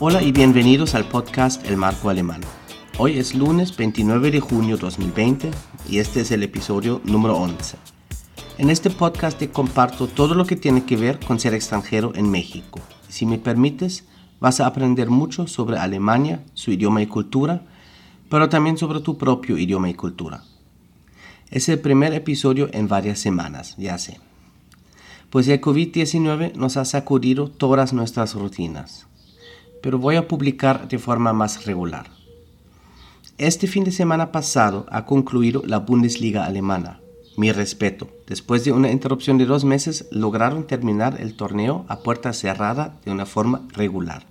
[0.00, 2.40] Hola y bienvenidos al podcast El Marco Alemán.
[2.98, 5.50] Hoy es lunes 29 de junio 2020
[5.88, 7.76] y este es el episodio número 11.
[8.58, 12.30] En este podcast te comparto todo lo que tiene que ver con ser extranjero en
[12.30, 12.78] México.
[13.08, 14.04] Si me permites,
[14.38, 17.62] vas a aprender mucho sobre Alemania, su idioma y cultura,
[18.30, 20.44] pero también sobre tu propio idioma y cultura.
[21.50, 24.20] Es el primer episodio en varias semanas, ya sé.
[25.28, 29.07] Pues el COVID-19 nos ha sacudido todas nuestras rutinas
[29.82, 32.10] pero voy a publicar de forma más regular.
[33.38, 37.00] Este fin de semana pasado ha concluido la Bundesliga alemana.
[37.36, 38.08] Mi respeto.
[38.26, 43.12] Después de una interrupción de dos meses, lograron terminar el torneo a puerta cerrada de
[43.12, 44.26] una forma regular.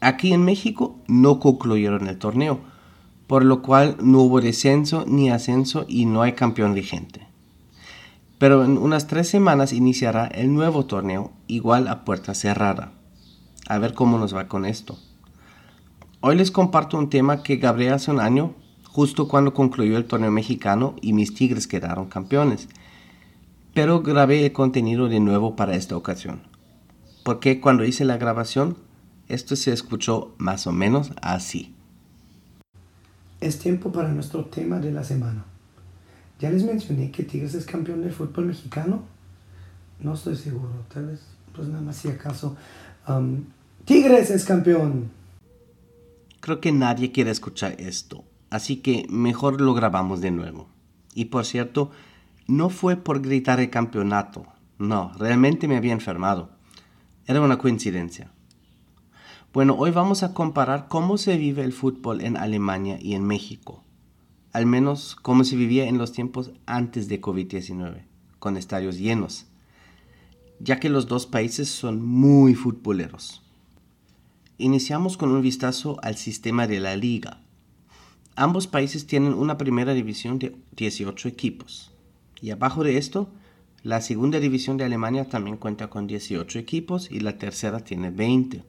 [0.00, 2.58] Aquí en México no concluyeron el torneo,
[3.28, 7.28] por lo cual no hubo descenso ni ascenso y no hay campeón vigente.
[8.38, 12.94] Pero en unas tres semanas iniciará el nuevo torneo, igual a puerta cerrada
[13.68, 14.98] a ver cómo nos va con esto.
[16.20, 20.30] Hoy les comparto un tema que grabé hace un año, justo cuando concluyó el torneo
[20.30, 22.68] mexicano y mis Tigres quedaron campeones.
[23.72, 26.42] Pero grabé el contenido de nuevo para esta ocasión.
[27.24, 28.76] Porque cuando hice la grabación,
[29.28, 31.74] esto se escuchó más o menos así.
[33.40, 35.44] Es tiempo para nuestro tema de la semana.
[36.40, 39.02] Ya les mencioné que Tigres es campeón del fútbol mexicano.
[40.00, 41.20] No estoy seguro, tal vez,
[41.54, 42.56] pues nada más si acaso.
[43.08, 43.44] Um,
[43.84, 45.10] Tigres es campeón.
[46.40, 50.68] Creo que nadie quiere escuchar esto, así que mejor lo grabamos de nuevo.
[51.14, 51.90] Y por cierto,
[52.46, 54.46] no fue por gritar el campeonato,
[54.80, 56.48] no, realmente me había enfermado.
[57.26, 58.30] Era una coincidencia.
[59.52, 63.84] Bueno, hoy vamos a comparar cómo se vive el fútbol en Alemania y en México.
[64.52, 68.04] Al menos cómo se vivía en los tiempos antes de COVID-19,
[68.38, 69.49] con estadios llenos,
[70.60, 73.42] ya que los dos países son muy futboleros.
[74.58, 77.40] Iniciamos con un vistazo al sistema de la liga.
[78.36, 81.90] Ambos países tienen una primera división de 18 equipos.
[82.42, 83.30] Y abajo de esto,
[83.82, 88.62] la segunda división de Alemania también cuenta con 18 equipos y la tercera tiene 20.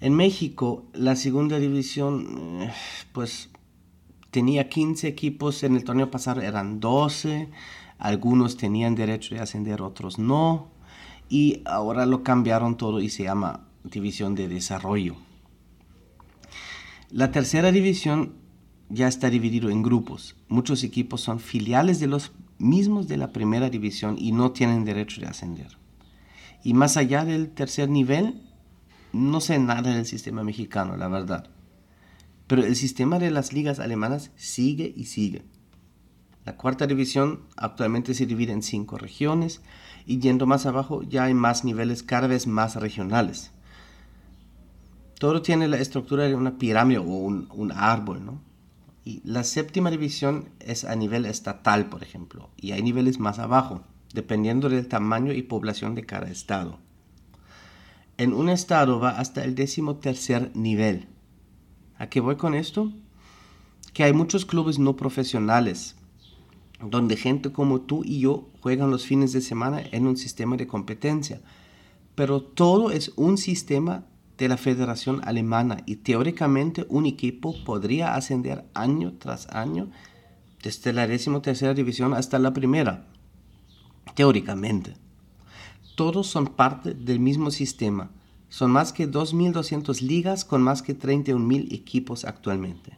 [0.00, 2.72] En México, la segunda división, eh,
[3.12, 3.50] pues
[4.30, 7.48] tenía 15 equipos, en el torneo pasado eran 12,
[7.98, 10.70] algunos tenían derecho de ascender, otros no,
[11.28, 15.16] y ahora lo cambiaron todo y se llama división de desarrollo.
[17.10, 18.34] La tercera división
[18.88, 20.36] ya está dividido en grupos.
[20.48, 25.20] Muchos equipos son filiales de los mismos de la primera división y no tienen derecho
[25.20, 25.78] de ascender.
[26.64, 28.42] Y más allá del tercer nivel,
[29.12, 31.50] no sé nada del sistema mexicano, la verdad.
[32.46, 35.44] Pero el sistema de las ligas alemanas sigue y sigue.
[36.48, 39.60] La cuarta división actualmente se divide en cinco regiones
[40.06, 43.50] y yendo más abajo ya hay más niveles cada vez más regionales.
[45.18, 48.40] Todo tiene la estructura de una pirámide o un, árbol, ¿no?
[49.04, 53.82] Y la séptima división es a nivel estatal, por ejemplo, y hay niveles más abajo,
[54.14, 56.78] dependiendo del tamaño y población de cada estado.
[58.16, 61.08] En un estado va hasta el décimo tercer nivel.
[61.98, 62.90] ¿A qué voy con esto?
[63.92, 65.97] Que hay muchos clubes no profesionales,
[66.80, 70.66] donde gente como tú y yo juegan los fines de semana en un sistema de
[70.66, 71.40] competencia.
[72.14, 74.04] Pero todo es un sistema
[74.36, 79.90] de la Federación Alemana y teóricamente un equipo podría ascender año tras año
[80.62, 81.06] desde la
[81.42, 83.06] tercera división hasta la primera.
[84.14, 84.94] Teóricamente.
[85.96, 88.10] Todos son parte del mismo sistema.
[88.48, 92.96] Son más que 2.200 ligas con más que 31.000 equipos actualmente.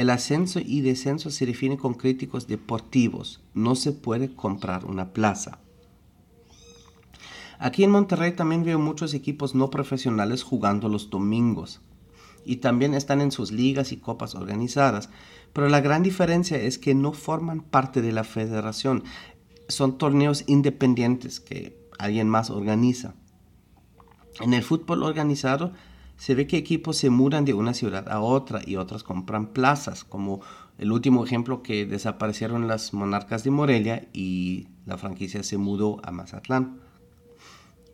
[0.00, 3.42] El ascenso y descenso se define con críticos deportivos.
[3.52, 5.58] No se puede comprar una plaza.
[7.58, 11.82] Aquí en Monterrey también veo muchos equipos no profesionales jugando los domingos.
[12.46, 15.10] Y también están en sus ligas y copas organizadas.
[15.52, 19.04] Pero la gran diferencia es que no forman parte de la federación.
[19.68, 23.16] Son torneos independientes que alguien más organiza.
[24.40, 25.74] En el fútbol organizado
[26.20, 30.04] se ve que equipos se mudan de una ciudad a otra y otras compran plazas,
[30.04, 30.42] como
[30.76, 36.10] el último ejemplo que desaparecieron las monarcas de Morelia y la franquicia se mudó a
[36.10, 36.78] Mazatlán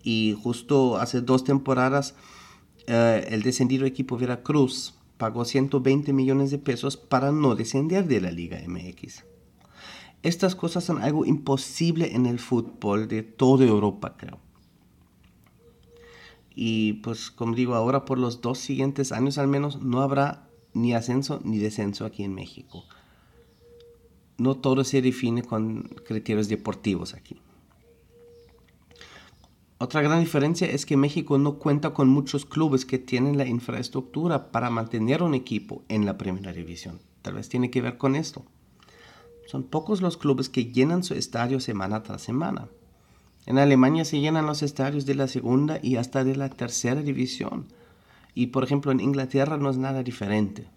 [0.02, 2.16] y justo hace dos temporadas
[2.88, 8.32] eh, el descendido equipo Veracruz pagó 120 millones de pesos para no descender de la
[8.32, 9.24] Liga MX.
[10.24, 14.45] Estas cosas son algo imposible en el fútbol de toda Europa, creo.
[16.58, 20.94] Y pues como digo, ahora por los dos siguientes años al menos no habrá ni
[20.94, 22.84] ascenso ni descenso aquí en México.
[24.38, 27.40] No todo se define con criterios deportivos aquí.
[29.78, 34.50] Otra gran diferencia es que México no cuenta con muchos clubes que tienen la infraestructura
[34.50, 37.00] para mantener un equipo en la primera división.
[37.20, 38.46] Tal vez tiene que ver con esto.
[39.46, 42.68] Son pocos los clubes que llenan su estadio semana tras semana.
[43.46, 47.66] En Alemania se llenan los estadios de la segunda y hasta de la tercera división.
[48.34, 50.68] Y por ejemplo en Inglaterra no es nada diferente.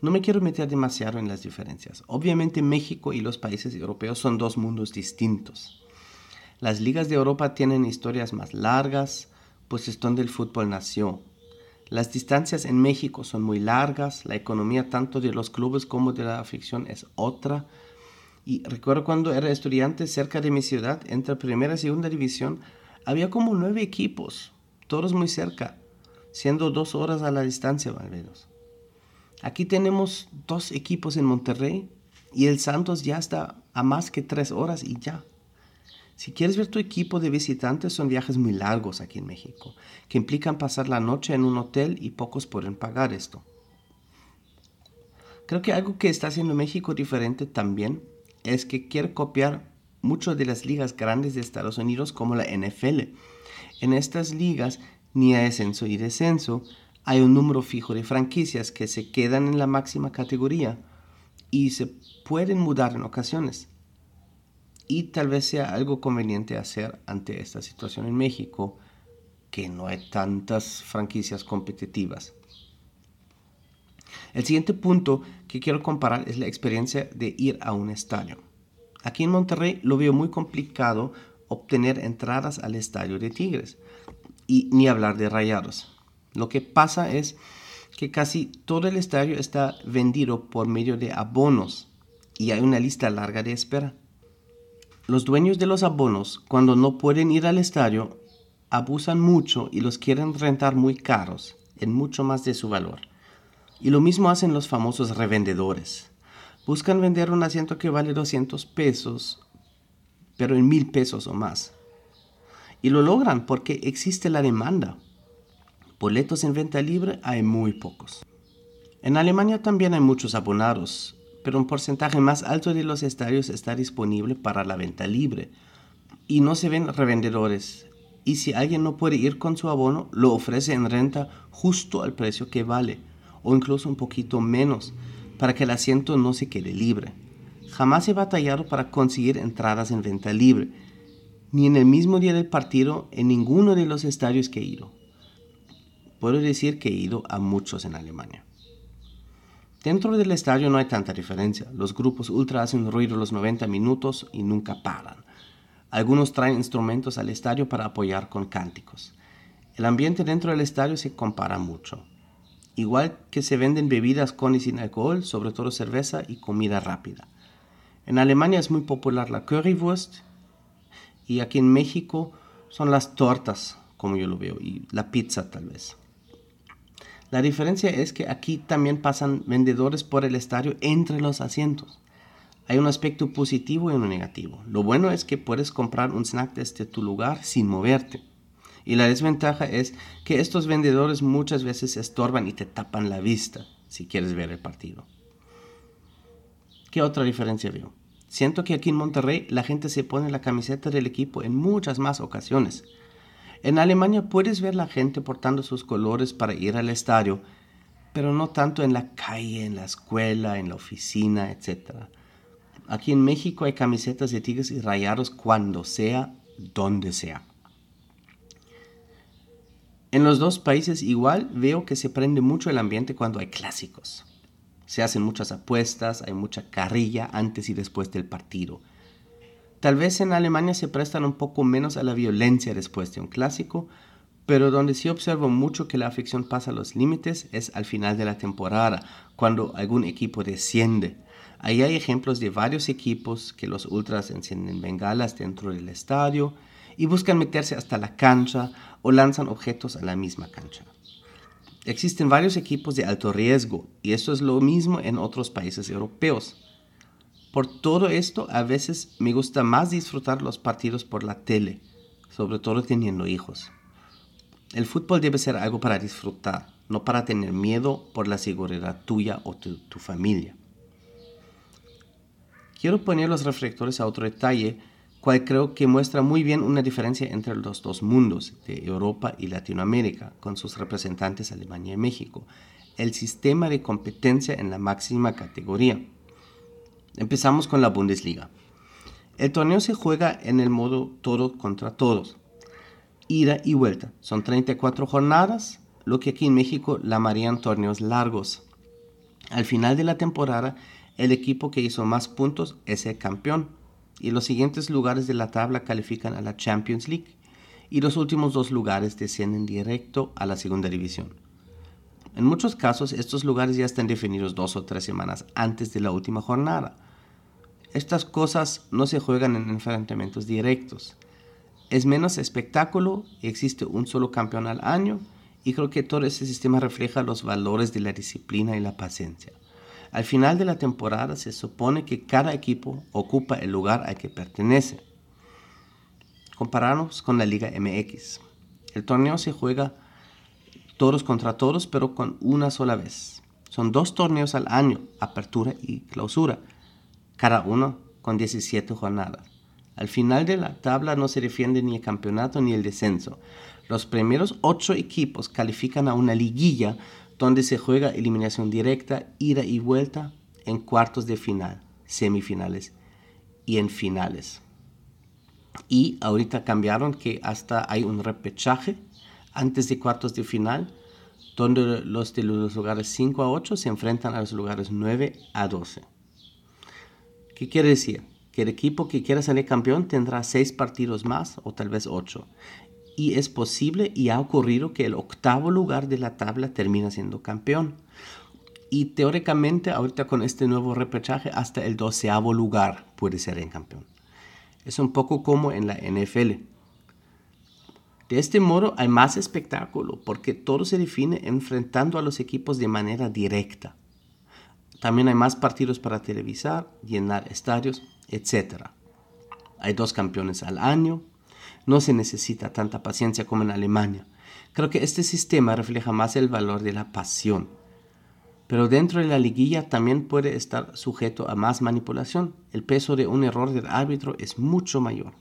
[0.00, 2.04] No me quiero meter demasiado en las diferencias.
[2.06, 5.82] Obviamente México y los países europeos son dos mundos distintos.
[6.60, 9.28] Las ligas de Europa tienen historias más largas,
[9.68, 11.20] pues es donde el fútbol nació.
[11.88, 16.24] Las distancias en México son muy largas, la economía tanto de los clubes como de
[16.24, 17.66] la afición es otra.
[18.46, 22.60] Y recuerdo cuando era estudiante cerca de mi ciudad, entre primera y segunda división,
[23.04, 24.52] había como nueve equipos,
[24.86, 25.78] todos muy cerca,
[26.30, 28.46] siendo dos horas a la distancia menos.
[29.42, 31.90] Aquí tenemos dos equipos en Monterrey
[32.32, 35.24] y el Santos ya está a más que tres horas y ya.
[36.14, 39.74] Si quieres ver tu equipo de visitantes, son viajes muy largos aquí en México,
[40.08, 43.42] que implican pasar la noche en un hotel y pocos pueden pagar esto.
[45.48, 48.02] Creo que algo que está haciendo México diferente también
[48.46, 49.70] es que quiere copiar
[50.02, 53.00] mucho de las ligas grandes de Estados Unidos como la NFL.
[53.80, 54.80] En estas ligas,
[55.14, 56.62] ni a ascenso y descenso,
[57.04, 60.78] hay un número fijo de franquicias que se quedan en la máxima categoría
[61.50, 61.86] y se
[62.24, 63.68] pueden mudar en ocasiones
[64.88, 68.78] y tal vez sea algo conveniente hacer ante esta situación en México,
[69.50, 72.34] que no hay tantas franquicias competitivas.
[74.34, 78.38] El siguiente punto que quiero comparar es la experiencia de ir a un estadio.
[79.02, 81.12] Aquí en Monterrey lo veo muy complicado
[81.48, 83.78] obtener entradas al estadio de Tigres
[84.46, 85.96] y ni hablar de Rayados.
[86.34, 87.36] Lo que pasa es
[87.96, 91.88] que casi todo el estadio está vendido por medio de abonos
[92.38, 93.94] y hay una lista larga de espera.
[95.06, 98.18] Los dueños de los abonos, cuando no pueden ir al estadio,
[98.70, 103.00] abusan mucho y los quieren rentar muy caros, en mucho más de su valor.
[103.80, 106.10] Y lo mismo hacen los famosos revendedores.
[106.66, 109.40] Buscan vender un asiento que vale 200 pesos,
[110.36, 111.74] pero en mil pesos o más.
[112.82, 114.96] Y lo logran porque existe la demanda.
[115.98, 118.24] Boletos en venta libre hay muy pocos.
[119.02, 123.76] En Alemania también hay muchos abonados, pero un porcentaje más alto de los estadios está
[123.76, 125.50] disponible para la venta libre
[126.26, 127.86] y no se ven revendedores.
[128.24, 132.14] Y si alguien no puede ir con su abono, lo ofrece en renta justo al
[132.14, 132.98] precio que vale
[133.46, 134.92] o incluso un poquito menos
[135.38, 137.12] para que el asiento no se quede libre.
[137.70, 140.70] Jamás he batallado para conseguir entradas en venta libre,
[141.52, 144.90] ni en el mismo día del partido en ninguno de los estadios que he ido.
[146.18, 148.44] Puedo decir que he ido a muchos en Alemania.
[149.84, 151.70] Dentro del estadio no hay tanta diferencia.
[151.72, 155.18] Los grupos ultra hacen ruido los 90 minutos y nunca paran.
[155.90, 159.14] Algunos traen instrumentos al estadio para apoyar con cánticos.
[159.76, 162.02] El ambiente dentro del estadio se compara mucho.
[162.76, 167.26] Igual que se venden bebidas con y sin alcohol, sobre todo cerveza y comida rápida.
[168.04, 170.16] En Alemania es muy popular la currywurst
[171.26, 172.32] y aquí en México
[172.68, 175.96] son las tortas, como yo lo veo, y la pizza tal vez.
[177.30, 181.98] La diferencia es que aquí también pasan vendedores por el estadio entre los asientos.
[182.68, 184.62] Hay un aspecto positivo y uno negativo.
[184.68, 188.22] Lo bueno es que puedes comprar un snack desde tu lugar sin moverte.
[188.86, 193.66] Y la desventaja es que estos vendedores muchas veces estorban y te tapan la vista
[193.88, 195.04] si quieres ver el partido.
[196.92, 197.92] ¿Qué otra diferencia veo?
[198.28, 201.98] Siento que aquí en Monterrey la gente se pone la camiseta del equipo en muchas
[201.98, 202.84] más ocasiones.
[203.64, 207.40] En Alemania puedes ver la gente portando sus colores para ir al estadio,
[208.12, 212.06] pero no tanto en la calle, en la escuela, en la oficina, etc.
[212.86, 217.42] Aquí en México hay camisetas de tigres y rayados cuando sea, donde sea.
[220.12, 224.24] En los dos países igual veo que se prende mucho el ambiente cuando hay clásicos.
[224.86, 228.80] Se hacen muchas apuestas, hay mucha carrilla antes y después del partido.
[229.80, 233.26] Tal vez en Alemania se prestan un poco menos a la violencia después de un
[233.26, 233.88] clásico,
[234.46, 238.24] pero donde sí observo mucho que la afición pasa los límites es al final de
[238.24, 239.02] la temporada,
[239.34, 241.16] cuando algún equipo desciende.
[241.58, 246.54] Ahí hay ejemplos de varios equipos que los ultras encienden bengalas dentro del estadio
[246.96, 248.72] y buscan meterse hasta la cancha
[249.02, 250.84] o lanzan objetos a la misma cancha.
[251.84, 256.56] Existen varios equipos de alto riesgo y esto es lo mismo en otros países europeos.
[257.52, 261.80] Por todo esto, a veces me gusta más disfrutar los partidos por la tele,
[262.28, 263.70] sobre todo teniendo hijos.
[264.74, 269.40] El fútbol debe ser algo para disfrutar, no para tener miedo por la seguridad tuya
[269.44, 270.56] o tu, tu familia.
[272.78, 274.80] Quiero poner los reflectores a otro detalle
[275.26, 279.48] cual creo que muestra muy bien una diferencia entre los dos mundos, de Europa y
[279.48, 282.46] Latinoamérica, con sus representantes Alemania y México,
[282.96, 286.00] el sistema de competencia en la máxima categoría.
[287.16, 288.50] Empezamos con la Bundesliga.
[289.36, 292.36] El torneo se juega en el modo todo contra todos,
[293.26, 294.12] ida y vuelta.
[294.20, 298.62] Son 34 jornadas, lo que aquí en México llamarían torneos largos.
[299.50, 300.76] Al final de la temporada,
[301.16, 303.70] el equipo que hizo más puntos es el campeón
[304.20, 307.36] y los siguientes lugares de la tabla califican a la Champions League
[307.90, 311.34] y los últimos dos lugares descienden directo a la segunda división.
[312.34, 316.10] En muchos casos estos lugares ya están definidos dos o tres semanas antes de la
[316.10, 316.96] última jornada.
[317.94, 321.16] Estas cosas no se juegan en enfrentamientos directos.
[321.88, 325.20] Es menos espectáculo y existe un solo campeón al año
[325.64, 329.52] y creo que todo ese sistema refleja los valores de la disciplina y la paciencia.
[330.16, 334.30] Al final de la temporada se supone que cada equipo ocupa el lugar al que
[334.30, 334.98] pertenece.
[336.56, 338.40] Comparamos con la Liga MX.
[338.94, 339.92] El torneo se juega
[340.96, 343.42] todos contra todos, pero con una sola vez.
[343.68, 346.60] Son dos torneos al año, apertura y clausura,
[347.36, 349.46] cada uno con 17 jornadas.
[349.96, 353.38] Al final de la tabla no se defiende ni el campeonato ni el descenso.
[353.86, 356.96] Los primeros ocho equipos califican a una liguilla
[357.38, 360.32] donde se juega eliminación directa, ida y vuelta
[360.64, 362.92] en cuartos de final, semifinales
[363.66, 364.62] y en finales.
[365.88, 368.96] Y ahorita cambiaron que hasta hay un repechaje
[369.52, 370.92] antes de cuartos de final,
[371.56, 375.68] donde los de los lugares 5 a 8 se enfrentan a los lugares 9 a
[375.68, 376.02] 12.
[377.54, 378.22] ¿Qué quiere decir?
[378.52, 382.46] Que el equipo que quiera salir campeón tendrá 6 partidos más o tal vez 8
[383.16, 387.42] y es posible y ha ocurrido que el octavo lugar de la tabla termina siendo
[387.42, 387.94] campeón.
[388.90, 394.04] Y teóricamente, ahorita con este nuevo repechaje, hasta el doceavo lugar puede ser en campeón.
[394.84, 396.62] Es un poco como en la NFL.
[398.28, 402.88] De este modo hay más espectáculo porque todo se define enfrentando a los equipos de
[402.88, 403.96] manera directa.
[405.00, 408.86] También hay más partidos para televisar, llenar estadios, etc.
[409.78, 411.22] Hay dos campeones al año,
[411.86, 414.26] no se necesita tanta paciencia como en Alemania.
[414.72, 417.68] Creo que este sistema refleja más el valor de la pasión.
[418.66, 422.54] Pero dentro de la liguilla también puede estar sujeto a más manipulación.
[422.72, 425.32] El peso de un error del árbitro es mucho mayor.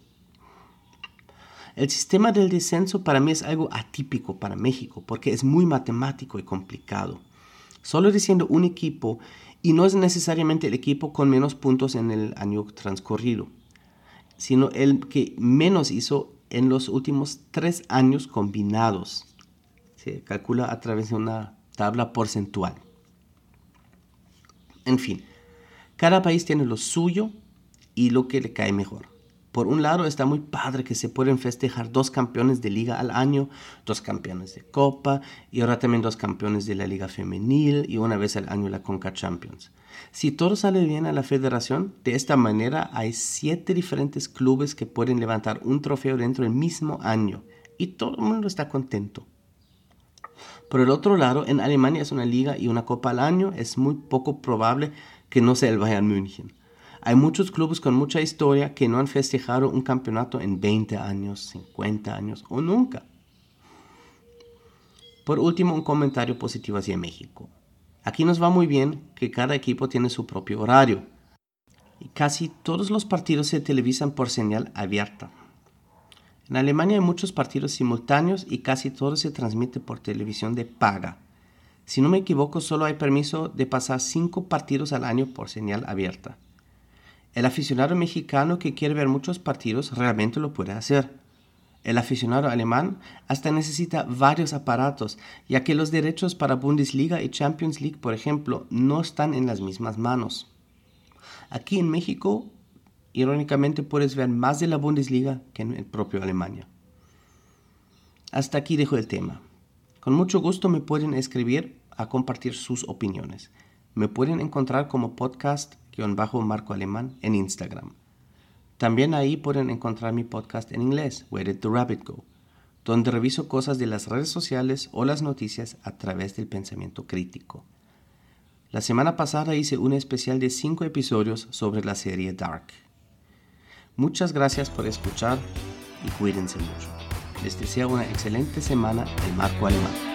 [1.75, 6.40] El sistema del descenso para mí es algo atípico para México porque es muy matemático
[6.40, 7.20] y complicado.
[7.82, 9.20] Solo diciendo un equipo
[9.62, 13.48] y no es necesariamente el equipo con menos puntos en el año transcurrido,
[14.38, 19.25] sino el que menos hizo en los últimos tres años combinados.
[19.96, 22.75] Se calcula a través de una tabla porcentual.
[24.86, 25.24] En fin,
[25.96, 27.32] cada país tiene lo suyo
[27.96, 29.14] y lo que le cae mejor.
[29.55, 33.09] Por un lado está muy padre que se pueden festejar dos campeones de liga al
[33.09, 33.47] año,
[33.85, 38.17] dos campeones de copa y ahora también dos campeones de la liga femenil y una
[38.17, 39.71] vez al año la Conca Champions.
[40.12, 44.88] Si todo sale bien a la federación, de esta manera hay siete diferentes clubes que
[44.88, 47.45] pueden levantar un trofeo dentro del mismo año
[47.77, 49.25] y todo el mundo está contento.
[50.69, 53.77] Por el otro lado, en Alemania es una liga y una copa al año, es
[53.77, 54.91] muy poco probable
[55.29, 56.51] que no sea el Bayern München.
[57.07, 61.39] Hay muchos clubes con mucha historia que no han festejado un campeonato en 20 años,
[61.51, 63.05] 50 años o nunca.
[65.24, 67.47] Por último, un comentario positivo hacia México.
[68.03, 71.03] Aquí nos va muy bien que cada equipo tiene su propio horario.
[72.00, 75.29] Y casi todos los partidos se televisan por señal abierta.
[76.50, 81.19] En Alemania hay muchos partidos simultáneos y casi todo se transmite por televisión de paga.
[81.85, 85.85] Si no me equivoco, solo hay permiso de pasar 5 partidos al año por señal
[85.88, 86.39] abierta.
[87.36, 91.20] El aficionado mexicano que quiere ver muchos partidos realmente lo puede hacer.
[91.84, 97.82] El aficionado alemán hasta necesita varios aparatos, ya que los derechos para Bundesliga y Champions
[97.82, 100.50] League, por ejemplo, no están en las mismas manos.
[101.50, 102.48] Aquí en México,
[103.12, 106.68] irónicamente, puedes ver más de la Bundesliga que en el propio Alemania.
[108.32, 109.42] Hasta aquí dejo el tema.
[110.00, 113.51] Con mucho gusto me pueden escribir a compartir sus opiniones.
[113.94, 115.75] Me pueden encontrar como podcast
[116.44, 117.94] marco alemán en Instagram.
[118.78, 122.24] También ahí pueden encontrar mi podcast en inglés, Where Did the Rabbit Go,
[122.84, 127.64] donde reviso cosas de las redes sociales o las noticias a través del pensamiento crítico.
[128.72, 132.68] La semana pasada hice un especial de 5 episodios sobre la serie Dark.
[133.96, 135.38] Muchas gracias por escuchar
[136.06, 136.90] y cuídense mucho.
[137.44, 140.14] Les deseo una excelente semana en Marco Alemán.